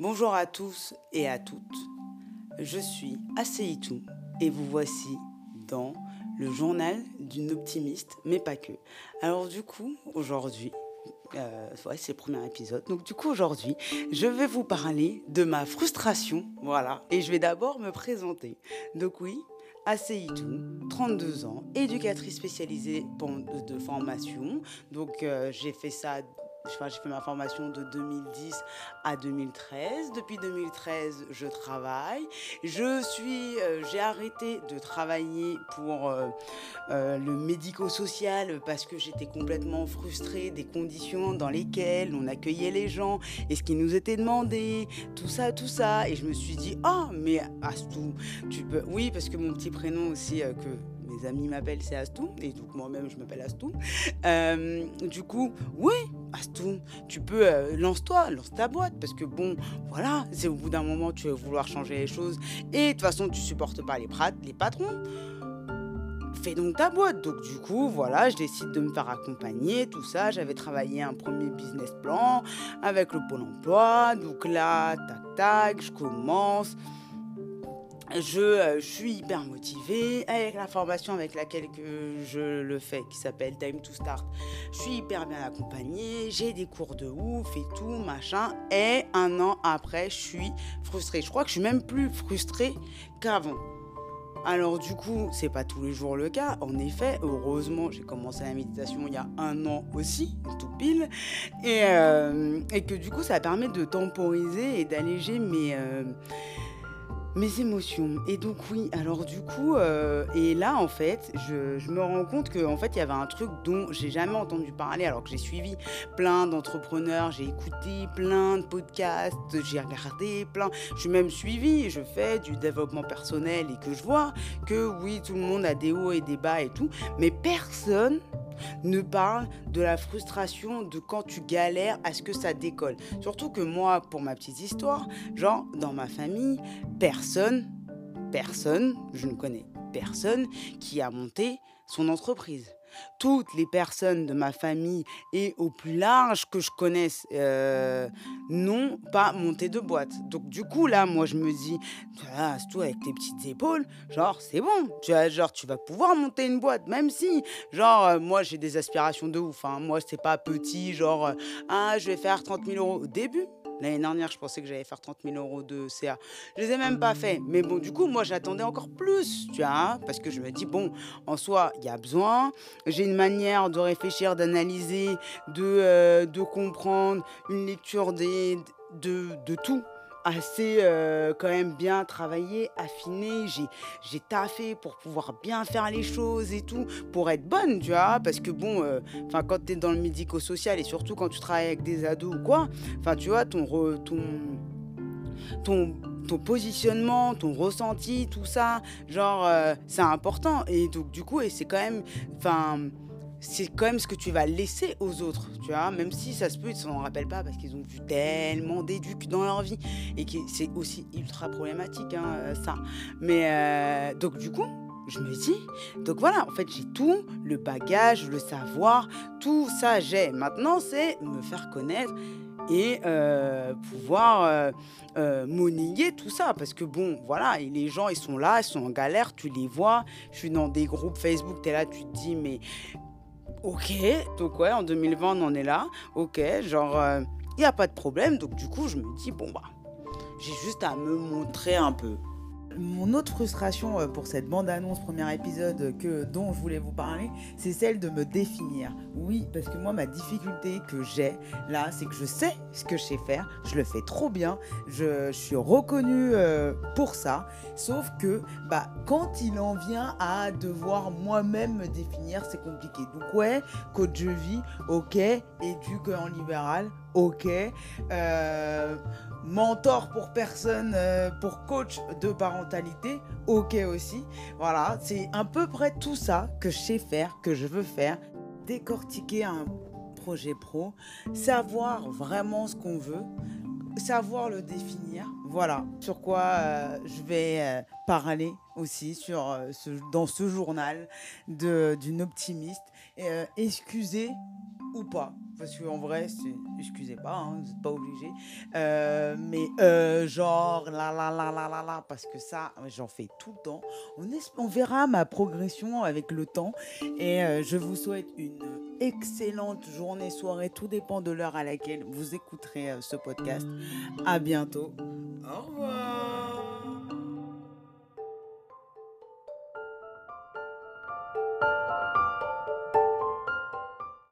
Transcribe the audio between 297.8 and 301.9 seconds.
pas obligé. Euh, mais euh, genre, là, là, là, là, là,